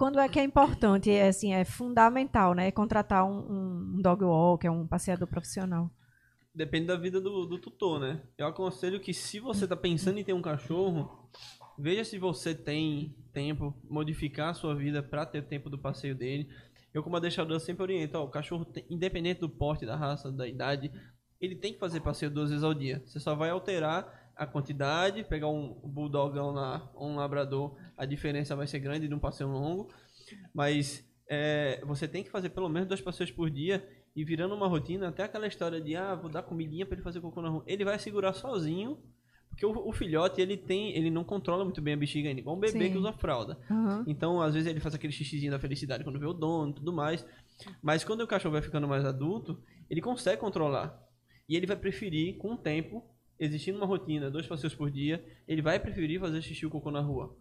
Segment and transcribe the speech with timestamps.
[0.00, 2.70] quando é que é importante, é, assim, é fundamental, né?
[2.70, 5.90] Contratar um, um dog walker, um passeador profissional.
[6.54, 8.22] Depende da vida do, do tutor, né?
[8.38, 11.28] Eu aconselho que se você está pensando em ter um cachorro,
[11.78, 16.48] veja se você tem tempo, modificar a sua vida para ter tempo do passeio dele.
[16.94, 20.90] Eu, como adestrador, sempre oriento, ó, o cachorro, independente do porte, da raça, da idade,
[21.38, 23.02] ele tem que fazer passeio duas vezes ao dia.
[23.04, 28.66] Você só vai alterar a quantidade, pegar um bulldogão lá, um labrador, a diferença vai
[28.66, 29.92] ser grande de um passeio longo,
[30.54, 34.66] mas é, você tem que fazer pelo menos dois passeios por dia e virando uma
[34.66, 37.62] rotina, até aquela história de, ah, vou dar comidinha para ele fazer cocô na rua.
[37.66, 38.98] Ele vai segurar sozinho,
[39.48, 42.56] porque o, o, filhote, ele tem, ele não controla muito bem a bexiga ainda, igual
[42.56, 42.92] um bebê Sim.
[42.92, 43.58] que usa fralda.
[43.70, 44.04] Uhum.
[44.06, 46.92] Então, às vezes ele faz aquele xixizinho da felicidade quando vê o dono e tudo
[46.92, 47.24] mais.
[47.82, 50.98] Mas quando o cachorro vai ficando mais adulto, ele consegue controlar.
[51.48, 53.04] E ele vai preferir, com o tempo,
[53.40, 57.00] existindo uma rotina, dois passeios por dia, ele vai preferir fazer xixi ou cocô na
[57.00, 57.34] rua.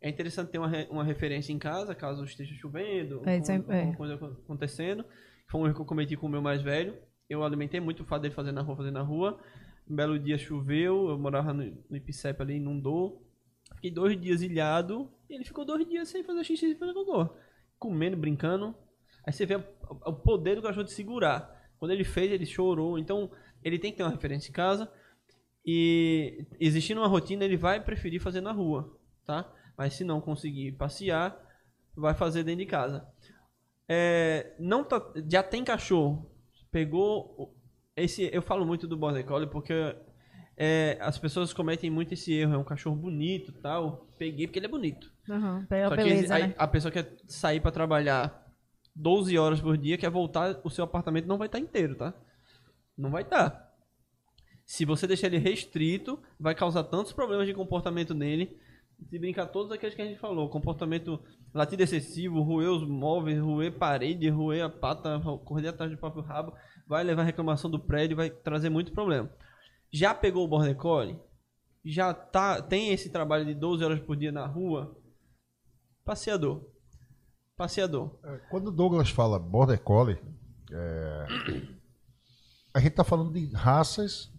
[0.00, 3.80] É interessante ter uma, uma referência em casa, caso esteja chovendo, é, é.
[3.80, 5.04] alguma coisa acontecendo.
[5.48, 6.98] Foi um erro que eu cometi com o meu mais velho.
[7.30, 9.40] Eu alimentei muito o fato dele fazer na rua, fazer na rua.
[9.88, 13.26] Um belo dia choveu, eu morava no, no Ipicep ali, inundou.
[13.76, 17.30] Fiquei dois dias ilhado e ele ficou dois dias sem fazer xixi e fazer cocô.
[17.78, 18.74] Comendo, brincando.
[19.26, 21.50] Aí você vê o poder do cachorro de segurar.
[21.78, 22.98] Quando ele fez, ele chorou.
[22.98, 23.30] Então,
[23.62, 24.90] ele tem que ter uma referência em casa.
[25.64, 29.50] E existindo uma rotina, ele vai preferir fazer na rua, tá?
[29.76, 31.36] Mas se não conseguir passear,
[31.96, 33.06] vai fazer dentro de casa.
[33.88, 36.30] É, não tá, já tem cachorro.
[36.70, 37.54] Pegou
[37.96, 39.96] esse, eu falo muito do border collie porque
[40.56, 42.54] é, as pessoas cometem muito esse erro.
[42.54, 44.08] É um cachorro bonito, tal.
[44.18, 45.12] Peguei porque ele é bonito.
[45.28, 46.54] Uhum, Só beleza, que né?
[46.58, 48.44] a pessoa quer sair para trabalhar
[48.94, 52.14] 12 horas por dia, quer voltar, o seu apartamento não vai estar tá inteiro, tá?
[52.96, 53.50] Não vai estar.
[53.50, 53.63] Tá.
[54.64, 58.58] Se você deixar ele restrito, vai causar tantos problemas de comportamento nele.
[59.10, 61.20] Se brincar todos aqueles que a gente falou, comportamento
[61.52, 66.54] latido excessivo, roer os móveis, roer parede, roer a pata, correr atrás do próprio rabo,
[66.86, 69.30] vai levar reclamação do prédio, vai trazer muito problema.
[69.92, 71.18] Já pegou o border collie?
[71.84, 74.96] Já tá, tem esse trabalho de 12 horas por dia na rua?
[76.04, 76.64] Passeador.
[77.56, 78.18] Passeador.
[78.24, 80.18] É, quando o Douglas fala border collie,
[80.72, 81.26] é...
[82.72, 84.33] a gente está falando de raças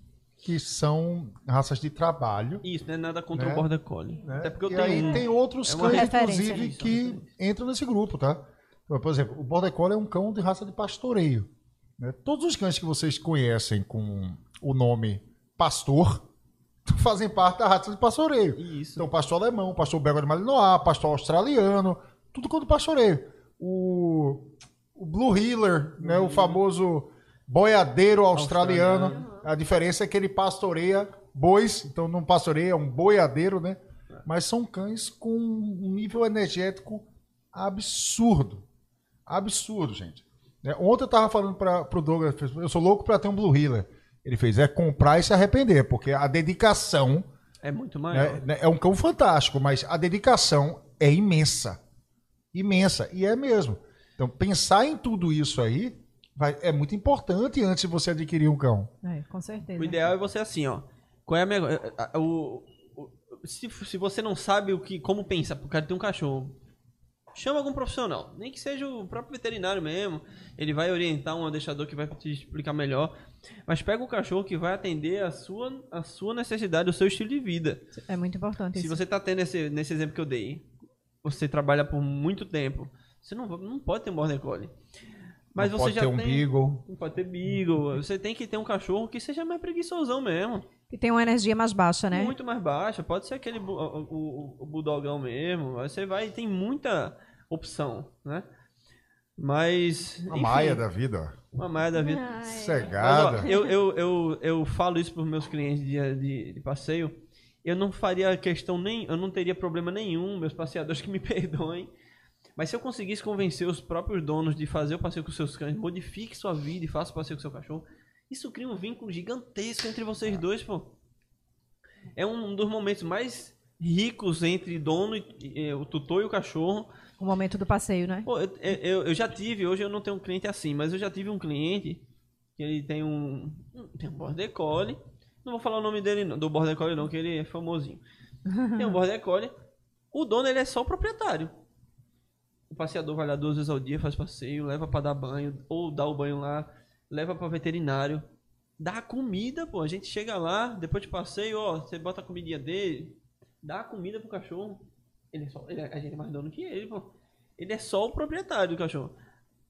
[0.45, 2.61] que são raças de trabalho.
[2.63, 3.51] Isso, não é nada contra né?
[3.51, 4.21] o Border Collie.
[4.23, 4.37] Né?
[4.37, 5.11] Até porque eu e tenho aí um...
[5.11, 8.39] tem outros é cães, inclusive, que entram nesse grupo, tá?
[8.85, 11.49] Então, por exemplo, o Border Collie é um cão de raça de pastoreio.
[11.97, 12.11] Né?
[12.23, 15.19] Todos os cães que vocês conhecem com o nome
[15.57, 16.21] pastor
[17.01, 18.55] fazem parte da raça de pastoreio.
[18.59, 18.93] Isso.
[18.93, 21.97] Então, pastor alemão, pastor belga de Malinois, pastor australiano,
[22.31, 23.31] tudo quanto pastoreio.
[23.59, 24.43] O,
[24.93, 26.19] o Blue Healer, né?
[26.19, 27.09] o famoso
[27.47, 29.05] boiadeiro australiano.
[29.05, 33.77] australiano a diferença é que ele pastoreia bois, então não pastoreia, é um boiadeiro, né?
[34.25, 37.05] Mas são cães com um nível energético
[37.53, 38.63] absurdo.
[39.25, 40.25] Absurdo, gente.
[40.63, 43.55] É, ontem eu tava falando para o Douglas, eu sou louco para ter um Blue
[43.55, 43.87] Healer.
[44.23, 47.23] Ele fez, é comprar e se arrepender, porque a dedicação...
[47.61, 48.41] É muito maior.
[48.41, 51.79] Né, é um cão fantástico, mas a dedicação é imensa.
[52.53, 53.09] Imensa.
[53.13, 53.77] E é mesmo.
[54.15, 55.95] Então, pensar em tudo isso aí
[56.35, 58.89] Vai, é muito importante antes de você adquirir um cão.
[59.03, 59.79] É, com certeza.
[59.79, 60.81] O ideal é você assim, ó.
[61.25, 61.61] Qual é a minha,
[62.15, 62.63] o,
[62.95, 66.53] o, se, se você não sabe o que, como pensa pro cara ter um cachorro,
[67.33, 68.33] chama algum profissional.
[68.37, 70.21] Nem que seja o próprio veterinário mesmo.
[70.57, 73.17] Ele vai orientar um adestrador que vai te explicar melhor.
[73.67, 77.29] Mas pega o cachorro que vai atender a sua, a sua necessidade, o seu estilo
[77.29, 77.81] de vida.
[78.07, 78.95] É muito importante Se isso.
[78.95, 80.65] você tá tendo esse, nesse exemplo que eu dei,
[81.23, 82.89] você trabalha por muito tempo,
[83.21, 84.69] você não, não pode ter um border collie.
[85.55, 86.85] Mas não você pode já ter um tem, beagle.
[86.89, 87.95] Não pode ter beagle.
[87.95, 90.61] Você tem que ter um cachorro que seja mais preguiçosão mesmo.
[90.89, 92.23] Que tem uma energia mais baixa, né?
[92.23, 93.01] Muito mais baixa.
[93.01, 95.75] Pode ser aquele o, o, o bulldogão mesmo.
[95.75, 97.17] Você vai tem muita
[97.49, 98.43] opção, né?
[99.37, 100.19] Mas.
[100.25, 101.39] Uma enfim, maia da vida.
[101.53, 102.21] Uma maia da vida.
[102.21, 102.43] Ai.
[102.43, 103.37] Cegada.
[103.37, 106.59] Mas, ó, eu, eu, eu, eu falo isso para os meus clientes de, de, de,
[106.59, 107.15] passeio.
[107.63, 109.05] Eu não faria questão nem.
[109.05, 111.89] Eu não teria problema nenhum, meus passeadores que me perdoem
[112.55, 115.75] mas se eu conseguisse convencer os próprios donos de fazer o passeio com seus cães,
[115.75, 117.85] modifique sua vida e faça o passeio com seu cachorro,
[118.31, 120.95] isso cria um vínculo gigantesco entre vocês dois, pô.
[122.15, 126.89] É um dos momentos mais ricos entre dono, e, e, o tutor e o cachorro.
[127.19, 128.21] O momento do passeio, né?
[128.23, 130.99] Pô, eu, eu, eu, já tive, hoje eu não tenho um cliente assim, mas eu
[130.99, 132.01] já tive um cliente
[132.55, 133.53] que ele tem um,
[133.99, 134.97] tem um border collie.
[135.43, 137.99] Não vou falar o nome dele, não, do border collie não, que ele é famosinho.
[138.77, 139.51] Tem um border collie.
[140.11, 141.49] O dono, ele é só o proprietário.
[142.75, 145.89] O passeador vai lá duas vezes ao dia, faz passeio, leva para dar banho, ou
[145.89, 146.69] dá o banho lá,
[147.09, 148.21] leva para veterinário,
[148.77, 149.81] dá comida, pô.
[149.81, 153.17] A gente chega lá, depois de passeio, ó, você bota a comidinha dele,
[153.63, 154.85] dá comida pro cachorro.
[155.31, 157.13] Ele é só, ele, é, a gente é mais dono que ele, pô.
[157.57, 159.15] ele é só o proprietário do cachorro.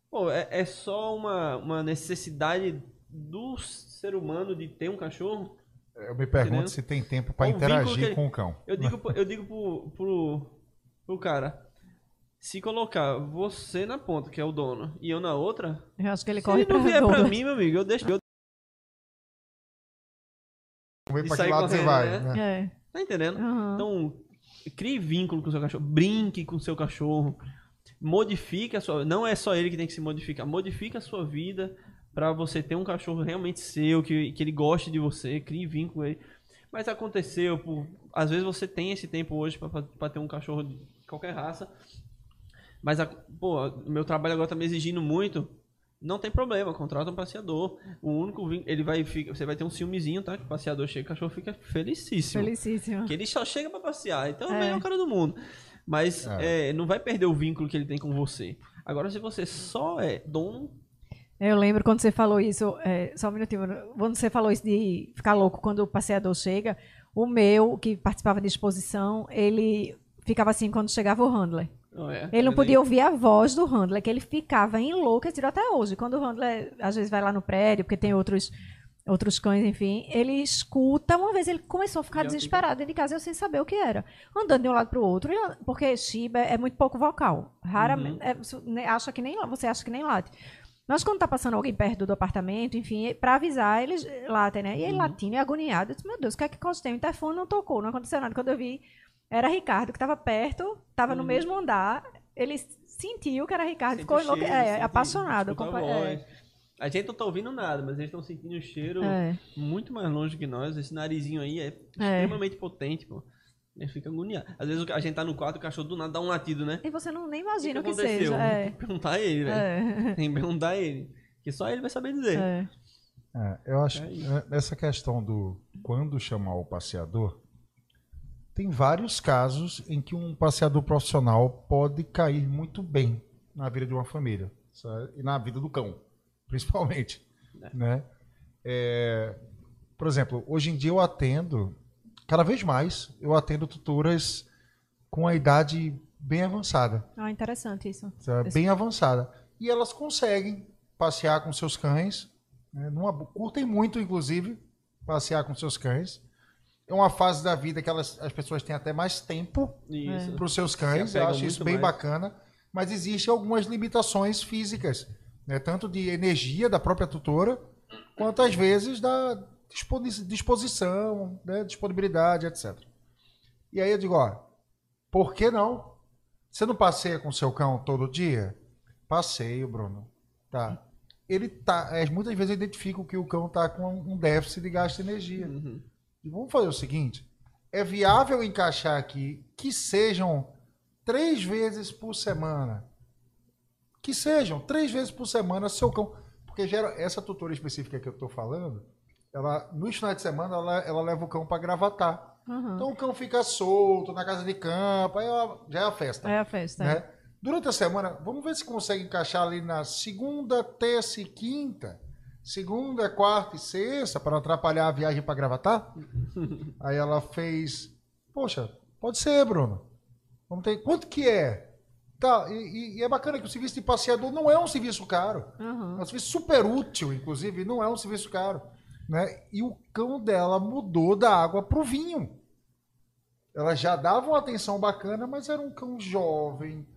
[0.09, 5.55] Pô, é, é só uma, uma necessidade do ser humano de ter um cachorro.
[5.95, 6.67] Eu me pergunto Entendeu?
[6.69, 8.55] se tem tempo para interagir ele, com o cão.
[8.65, 10.59] Eu digo, eu digo pro, pro,
[11.05, 11.64] pro cara,
[12.45, 15.83] se colocar você na ponta, que é o dono, e eu na outra.
[15.97, 18.07] Eu acho que ele corre se ele não vier pra mim, meu amigo, eu deixo.
[18.07, 18.19] Eu...
[21.11, 22.19] Ver pra que lado você vai.
[22.19, 22.39] Né?
[22.39, 22.71] É.
[22.93, 23.39] Tá entendendo?
[23.39, 23.73] Uhum.
[23.73, 24.23] Então,
[24.77, 27.35] crie vínculo com o seu cachorro, brinque com o seu cachorro,
[27.99, 29.03] modifique a sua.
[29.03, 31.75] Não é só ele que tem que se modificar, modifique a sua vida
[32.13, 36.05] para você ter um cachorro realmente seu, que, que ele goste de você, crie vínculo
[36.05, 36.19] aí.
[36.71, 40.79] Mas aconteceu, por, às vezes você tem esse tempo hoje para ter um cachorro de
[41.07, 41.67] qualquer raça,
[42.85, 45.49] mas, a, pô, meu trabalho agora tá me exigindo muito.
[45.99, 47.79] Não tem problema, contrata um passeador.
[47.99, 50.37] O único ele vai você vai ter um ciúmezinho, tá?
[50.37, 52.43] Que o passeador chega, o cachorro fica felicíssimo.
[52.43, 53.07] Felicíssimo.
[53.07, 54.29] Que ele só chega para passear.
[54.29, 54.59] Então é o é.
[54.59, 55.33] melhor cara do mundo.
[55.83, 56.69] Mas é.
[56.69, 58.55] É, não vai perder o vínculo que ele tem com você.
[58.85, 60.69] Agora, se você só é dono.
[61.39, 63.61] Eu lembro quando você falou isso, é, só um minutinho,
[63.97, 66.77] quando você falou isso de ficar louco quando o passeador chega,
[67.15, 71.67] o meu, que participava de exposição, ele ficava assim quando chegava o handler.
[71.97, 72.29] Oh, é?
[72.31, 75.95] Ele não podia ouvir a voz do Handler, que ele ficava enlouquecido até hoje.
[75.95, 78.51] Quando o Handler, às vezes, vai lá no prédio, porque tem outros,
[79.07, 81.15] outros cães, enfim, ele escuta.
[81.17, 83.65] Uma vez ele começou a ficar Já desesperado dentro de casa, eu sem saber o
[83.65, 84.03] que era.
[84.35, 85.31] Andando de um lado para o outro,
[85.65, 87.53] porque Shiba é muito pouco vocal.
[87.63, 88.19] Raramente,
[88.55, 88.77] uhum.
[88.77, 90.31] é, acha que nem, você acha que nem late.
[90.87, 94.77] Mas quando tá passando alguém perto do apartamento, enfim, para avisar, eles latem, né?
[94.77, 94.99] E ele uhum.
[94.99, 95.91] latindo e agoniado.
[95.91, 96.91] Eu disse, meu Deus, o que é que aconteceu?
[96.91, 98.35] O interfone não tocou, não aconteceu nada.
[98.35, 98.81] Quando eu vi
[99.29, 101.27] era Ricardo, que estava perto, estava no uhum.
[101.27, 102.03] mesmo andar.
[102.35, 105.55] Ele sentiu que era Ricardo, ficou cheiro, é, apaixonado.
[105.55, 106.25] Com, a, é.
[106.79, 109.37] a gente não está ouvindo nada, mas eles estão sentindo o cheiro é.
[109.55, 110.77] muito mais longe que nós.
[110.77, 111.67] Esse narizinho aí é, é.
[111.67, 113.23] extremamente potente, pô.
[113.77, 114.45] Ele fica agoniado.
[114.57, 116.79] Às vezes a gente tá no quarto, o cachorro do nada dá um latido, né?
[116.81, 118.35] E você não nem imagina o que, que, que seja.
[118.35, 118.63] É.
[118.63, 120.09] Tem que perguntar a ele, velho.
[120.09, 120.15] É.
[120.15, 121.09] Tem que perguntar a ele.
[121.43, 122.39] Que só ele vai saber dizer.
[122.39, 122.69] É.
[123.35, 127.37] É, eu acho que essa questão do quando chamar o passeador,
[128.55, 133.21] tem vários casos em que um passeador profissional pode cair muito bem
[133.53, 135.11] na vida de uma família sabe?
[135.17, 135.99] e na vida do cão,
[136.47, 137.25] principalmente,
[137.61, 137.75] é.
[137.75, 138.03] né?
[138.63, 139.35] É,
[139.97, 141.75] por exemplo, hoje em dia eu atendo,
[142.27, 144.47] cada vez mais, eu atendo tutoras
[145.11, 147.05] com a idade bem avançada.
[147.15, 148.11] Ah, interessante isso.
[148.17, 148.51] Sabe?
[148.51, 149.29] Bem avançada.
[149.59, 150.65] E elas conseguem
[150.97, 152.29] passear com seus cães,
[152.73, 152.89] né?
[152.89, 154.57] Numa, curtem muito, inclusive,
[155.05, 156.21] passear com seus cães
[156.87, 159.73] é uma fase da vida que elas, as pessoas têm até mais tempo
[160.35, 161.15] para os seus cães.
[161.15, 161.95] Eu acho isso bem mais.
[161.95, 162.35] bacana.
[162.71, 165.07] Mas existem algumas limitações físicas,
[165.47, 165.59] né?
[165.59, 167.59] tanto de energia da própria tutora,
[168.17, 169.41] quanto às vezes da
[170.27, 171.63] disposição, né?
[171.63, 172.77] disponibilidade, etc.
[173.71, 174.43] E aí eu digo, ó,
[175.09, 175.95] por que não?
[176.51, 178.55] Você não passeia com seu cão todo dia?
[179.07, 180.07] Passeio, Bruno.
[180.51, 180.81] Tá.
[181.27, 181.89] Ele tá.
[181.91, 185.09] É, muitas vezes eu identifico que o cão tá com um déficit de gasto de
[185.09, 185.47] energia.
[185.47, 185.81] Uhum.
[186.25, 187.23] E vamos fazer o seguinte:
[187.71, 190.51] é viável encaixar aqui que sejam
[191.05, 192.83] três vezes por semana.
[194.01, 196.15] Que sejam três vezes por semana seu cão.
[196.47, 198.83] Porque gera, essa tutora específica que eu estou falando,
[199.33, 202.35] ela, nos finais de semana, ela, ela leva o cão para gravatar.
[202.47, 202.75] Uhum.
[202.75, 205.27] Então o cão fica solto na casa de campo, aí
[205.69, 206.29] já é a festa.
[206.29, 206.83] É a festa.
[206.83, 206.91] Né?
[206.93, 207.15] É.
[207.41, 211.99] Durante a semana, vamos ver se consegue encaixar ali na segunda, terça e quinta
[212.45, 215.93] segunda, quarta e sexta para atrapalhar a viagem para Gravatar.
[216.79, 217.91] Aí ela fez,
[218.31, 218.71] poxa,
[219.01, 219.81] pode ser, Bruno.
[220.47, 221.73] Vamos ter, quanto que é?
[222.19, 225.43] Tá, e, e, é bacana que o serviço de passeador não é um serviço caro.
[225.59, 225.99] Uhum.
[225.99, 228.61] É um serviço super útil, inclusive, não é um serviço caro.
[229.09, 229.43] Né?
[229.51, 232.39] E o cão dela mudou da água para o vinho.
[233.55, 236.87] Ela já dava uma atenção bacana, mas era um cão jovem,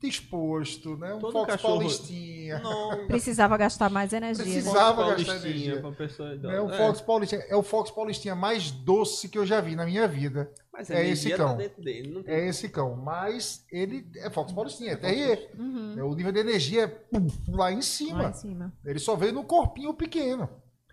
[0.00, 1.14] disposto, né?
[1.14, 1.74] Um Todo Fox cachorro...
[1.78, 2.60] Paulistinha.
[2.60, 3.06] Não.
[3.06, 4.44] Precisava gastar mais energia.
[4.44, 4.52] Né?
[4.52, 5.16] Precisava né?
[5.16, 5.92] gastar energia.
[5.96, 6.76] Pessoa é, o é.
[6.76, 10.52] Fox Paulistinha é o Fox Paulistinha mais doce que eu já vi na minha vida.
[10.72, 11.58] Mas é esse tá cão.
[11.58, 12.96] Tá dele, é esse cão.
[12.96, 15.50] Mas ele é Fox Paulistinha, é terrier.
[15.58, 15.94] Uhum.
[15.98, 18.22] É, o nível de energia é pum, lá em cima.
[18.22, 18.72] Lá em cima.
[18.84, 20.48] Ele só veio no corpinho pequeno.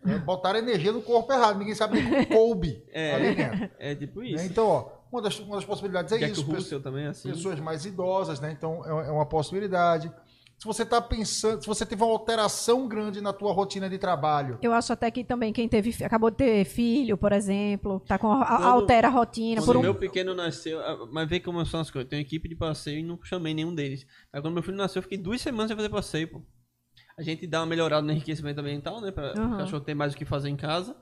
[0.05, 1.57] É, botaram energia no corpo errado.
[1.57, 3.69] Ninguém sabe como coube é, ali dentro.
[3.77, 4.43] É tipo isso.
[4.45, 6.43] Então, ó, uma das, uma das possibilidades é Jack isso.
[6.43, 7.29] Russell também é assim.
[7.29, 8.51] Pessoas mais idosas, né?
[8.51, 10.11] Então é, é uma possibilidade.
[10.59, 14.59] Se você está pensando, se você teve uma alteração grande na tua rotina de trabalho.
[14.61, 18.27] Eu acho até que também quem teve, acabou de ter filho, por exemplo, tá com
[18.27, 19.61] quando, altera a rotina.
[19.61, 19.81] Quando um...
[19.81, 22.09] meu pequeno nasceu, ah, mas vê como são as coisas.
[22.09, 24.05] Tem equipe de passeio e não chamei nenhum deles.
[24.33, 26.41] Aí quando meu filho nasceu, eu fiquei duas semanas sem fazer passeio, pô.
[27.19, 29.11] A gente dá uma melhorada no enriquecimento ambiental, né?
[29.11, 29.55] Para uhum.
[29.55, 30.95] o cachorro ter mais o que fazer em casa.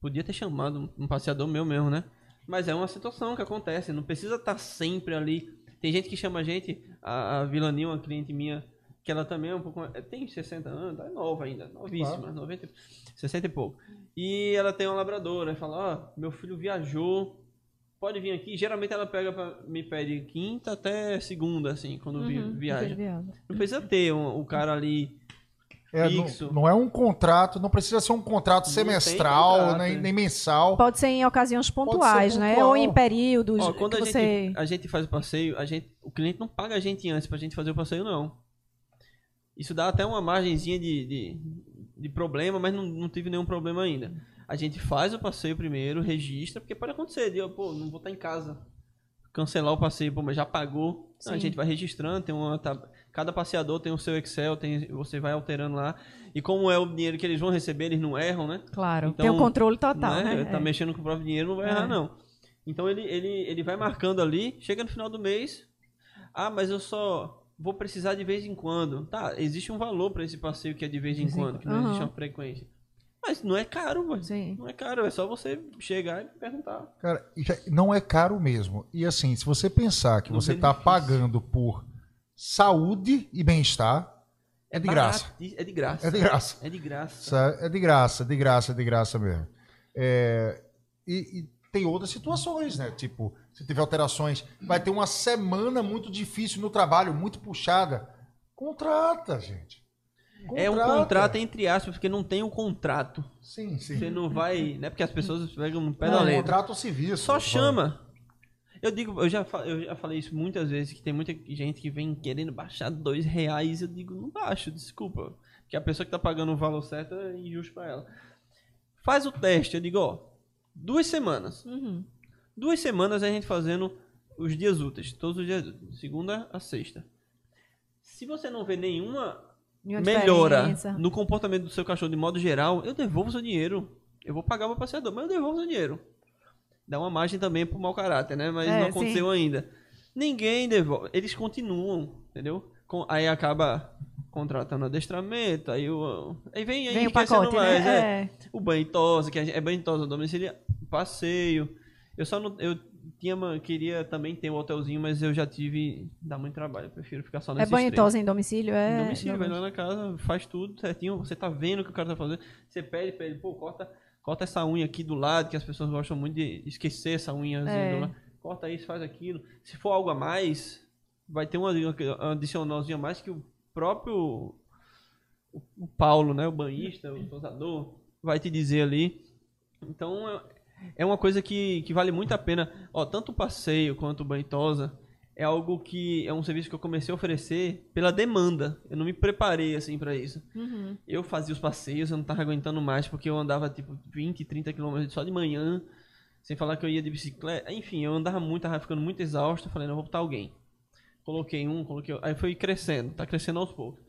[0.00, 2.02] Podia ter chamado um passeador meu mesmo, né?
[2.48, 5.56] Mas é uma situação que acontece, não precisa estar tá sempre ali.
[5.80, 8.64] Tem gente que chama a gente, a, a Vilani, uma cliente minha,
[9.04, 9.86] que ela também é um pouco.
[10.10, 12.34] Tem 60 anos, é nova ainda, novíssima, claro.
[12.34, 12.68] 90,
[13.14, 13.78] 60 e pouco.
[14.16, 17.40] E ela tem uma labradora, e fala: Ó, oh, meu filho viajou,
[18.00, 18.56] pode vir aqui.
[18.56, 22.96] Geralmente ela pega pra, me pede quinta até segunda, assim, quando uhum, viaja.
[23.48, 25.16] Não precisa ter um, o cara ali
[25.92, 29.92] é, não, não, é um contrato, não precisa ser um contrato não semestral, contrato, nem,
[29.92, 29.98] é.
[29.98, 30.76] nem, mensal.
[30.76, 32.62] Pode ser em ocasiões pontuais, né?
[32.62, 33.60] Ou em períodos.
[33.60, 34.46] Ó, quando a, você...
[34.46, 37.26] gente, a gente faz o passeio, a gente, o cliente não paga a gente antes
[37.26, 38.36] pra gente fazer o passeio, não.
[39.56, 41.40] Isso dá até uma margenzinha de, de,
[41.96, 44.12] de problema, mas não, não tive nenhum problema ainda.
[44.46, 48.10] A gente faz o passeio primeiro, registra, porque pode acontecer, de, pô, não vou estar
[48.10, 48.58] em casa.
[49.36, 51.14] Cancelar o passeio, pô, mas já pagou.
[51.26, 52.58] A gente vai registrando, tem uma.
[53.12, 55.94] Cada passeador tem o seu Excel, tem, você vai alterando lá.
[56.34, 58.62] E como é o dinheiro que eles vão receber, eles não erram, né?
[58.72, 60.36] Claro, então, tem o controle total, né?
[60.36, 60.44] né?
[60.46, 60.60] Tá é.
[60.60, 61.70] mexendo com o próprio dinheiro, não vai é.
[61.70, 62.16] errar, não.
[62.66, 65.68] Então ele, ele, ele vai marcando ali, chega no final do mês.
[66.32, 69.04] Ah, mas eu só vou precisar de vez em quando.
[69.04, 71.74] Tá, existe um valor para esse passeio que é de vez em quando, que não
[71.74, 71.84] uhum.
[71.88, 72.66] existe uma frequência.
[73.26, 74.22] Mas não é caro, mano.
[74.22, 74.54] Sim.
[74.56, 76.86] Não é caro, é só você chegar e perguntar.
[77.00, 77.28] Cara,
[77.66, 78.86] não é caro mesmo.
[78.92, 81.84] E assim, se você pensar que não você está pagando por
[82.36, 84.14] saúde e bem-estar.
[84.70, 85.26] É, é de graça.
[85.40, 86.06] É de graça.
[86.06, 86.58] É de graça.
[86.62, 87.56] É de graça.
[87.60, 89.46] É de graça, de graça, de graça mesmo.
[89.96, 90.62] É,
[91.06, 92.90] e, e, tem outras situações, né?
[92.92, 98.08] Tipo, se tiver alterações, vai ter uma semana muito difícil no trabalho, muito puxada.
[98.54, 99.85] Contrata, gente.
[100.46, 100.62] Contrata.
[100.62, 103.24] É um contrato entre aspas, porque não tem um contrato.
[103.40, 103.98] Sim, sim.
[103.98, 104.76] Você não vai.
[104.78, 106.42] Não é porque as pessoas pegam um pé da letra.
[106.42, 107.16] contrato civil.
[107.16, 108.00] Só chama.
[108.82, 111.90] Eu digo, eu já, eu já falei isso muitas vezes, que tem muita gente que
[111.90, 113.82] vem querendo baixar dois reais.
[113.82, 115.34] Eu digo, não baixo, desculpa.
[115.62, 118.06] Porque a pessoa que tá pagando o valor certo é injusto para ela.
[119.02, 120.18] Faz o teste, eu digo, ó,
[120.74, 121.64] duas semanas.
[121.64, 122.04] Uhum.
[122.56, 123.96] Duas semanas a gente fazendo
[124.38, 127.04] os dias úteis, todos os dias úteis, segunda a sexta.
[128.00, 129.42] Se você não vê nenhuma
[129.86, 130.92] melhora diferença.
[130.92, 133.88] no comportamento do seu cachorro de modo geral, eu devolvo o seu dinheiro.
[134.24, 136.00] Eu vou pagar o meu passeador, mas eu devolvo o seu dinheiro
[136.86, 138.50] dá uma margem também pro mau caráter, né?
[138.50, 139.32] Mas é, não aconteceu sim.
[139.32, 139.68] ainda.
[140.14, 141.10] Ninguém devolve.
[141.12, 142.70] Eles continuam, entendeu?
[142.86, 143.92] Com, aí acaba
[144.30, 146.36] contratando adestramento, aí o.
[146.54, 147.98] Aí vem aí vem o pacote, mais, né?
[147.98, 148.22] é.
[148.22, 148.30] é.
[148.52, 150.54] O banho tosa, que é banho tosa domicílio,
[150.88, 151.68] passeio.
[152.16, 152.54] Eu só não.
[152.58, 152.78] Eu
[153.18, 156.10] tinha, queria também ter um hotelzinho, mas eu já tive.
[156.20, 156.86] dá muito trabalho.
[156.86, 157.68] Eu prefiro ficar só nesse.
[157.68, 158.74] É banho tosa em domicílio?
[158.74, 159.00] É.
[159.00, 161.18] Em domicílio, vai lá na casa, faz tudo certinho.
[161.18, 162.40] Você tá vendo o que o cara tá fazendo.
[162.68, 163.90] Você pede, pede, pô, corta
[164.22, 167.60] corta essa unha aqui do lado, que as pessoas gostam muito de esquecer essa unha.
[167.60, 167.94] É.
[167.94, 168.16] Do lado.
[168.42, 169.40] Corta isso, faz aquilo.
[169.62, 170.84] Se for algo a mais,
[171.28, 174.54] vai ter uma, uma adicionalzinha a mais que o próprio
[175.76, 179.24] o Paulo, né, o banhista, o tosador, vai te dizer ali.
[179.82, 180.40] Então
[180.82, 182.72] é, é uma coisa que, que vale muito a pena.
[182.92, 184.98] Ó, tanto o passeio quanto o banho tosa
[185.36, 188.80] é algo que é um serviço que eu comecei a oferecer pela demanda.
[188.88, 190.42] Eu não me preparei assim para isso.
[190.54, 190.96] Uhum.
[191.06, 194.72] Eu fazia os passeios, eu não tava aguentando mais porque eu andava tipo 20, 30
[194.72, 195.82] quilômetros só de manhã,
[196.42, 197.70] sem falar que eu ia de bicicleta.
[197.70, 199.68] Enfim, eu andava muito, tava ficando muito exausto.
[199.68, 200.54] Falei, não, vou botar alguém.
[201.22, 202.18] Coloquei um, coloquei.
[202.22, 204.02] Aí foi crescendo, tá crescendo aos poucos.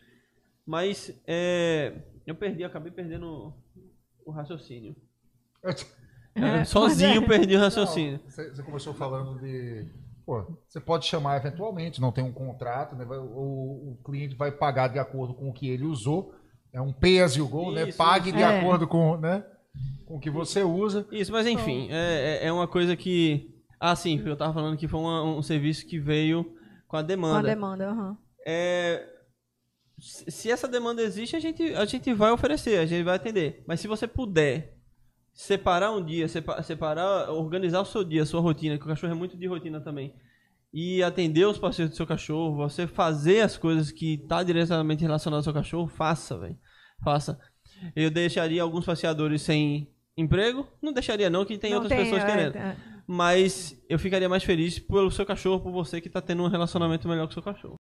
[0.65, 1.93] Mas é,
[2.25, 3.53] eu perdi, acabei perdendo
[4.25, 4.95] o raciocínio.
[6.37, 7.27] É, sozinho é.
[7.27, 8.19] perdi o raciocínio.
[8.23, 9.87] Não, você começou falando de
[10.25, 13.05] Pô, você pode chamar eventualmente, não tem um contrato, né?
[13.05, 16.35] o, o, cliente vai pagar de acordo com o que ele usou.
[16.73, 17.93] É um pay as you go, né?
[17.93, 18.59] Pague de é.
[18.59, 19.41] acordo com, né?
[20.05, 21.07] com o que você usa.
[21.11, 21.95] Isso, mas enfim, então...
[21.95, 23.55] é, é uma coisa que.
[23.79, 26.45] Ah, sim, eu tava falando que foi uma, um serviço que veio
[26.87, 27.39] com a demanda.
[27.39, 28.09] Com a demanda, aham.
[28.09, 28.17] Uhum.
[28.45, 29.07] É,
[29.99, 33.63] se essa demanda existe, a gente, a gente vai oferecer, a gente vai atender.
[33.67, 34.76] Mas se você puder
[35.37, 39.15] separar um dia, separar, organizar o seu dia, a sua rotina, que o cachorro é
[39.15, 40.11] muito de rotina também.
[40.73, 45.47] E atender os parceiros do seu cachorro, você fazer as coisas que tá diretamente relacionadas
[45.47, 46.57] ao seu cachorro, faça, velho.
[47.03, 47.39] Faça.
[47.95, 50.67] Eu deixaria alguns passeadores sem emprego?
[50.81, 52.55] Não deixaria não, que tem não outras tem, pessoas é, querendo.
[52.55, 52.75] É.
[53.05, 57.07] Mas eu ficaria mais feliz pelo seu cachorro, por você que tá tendo um relacionamento
[57.07, 57.75] melhor com o seu cachorro.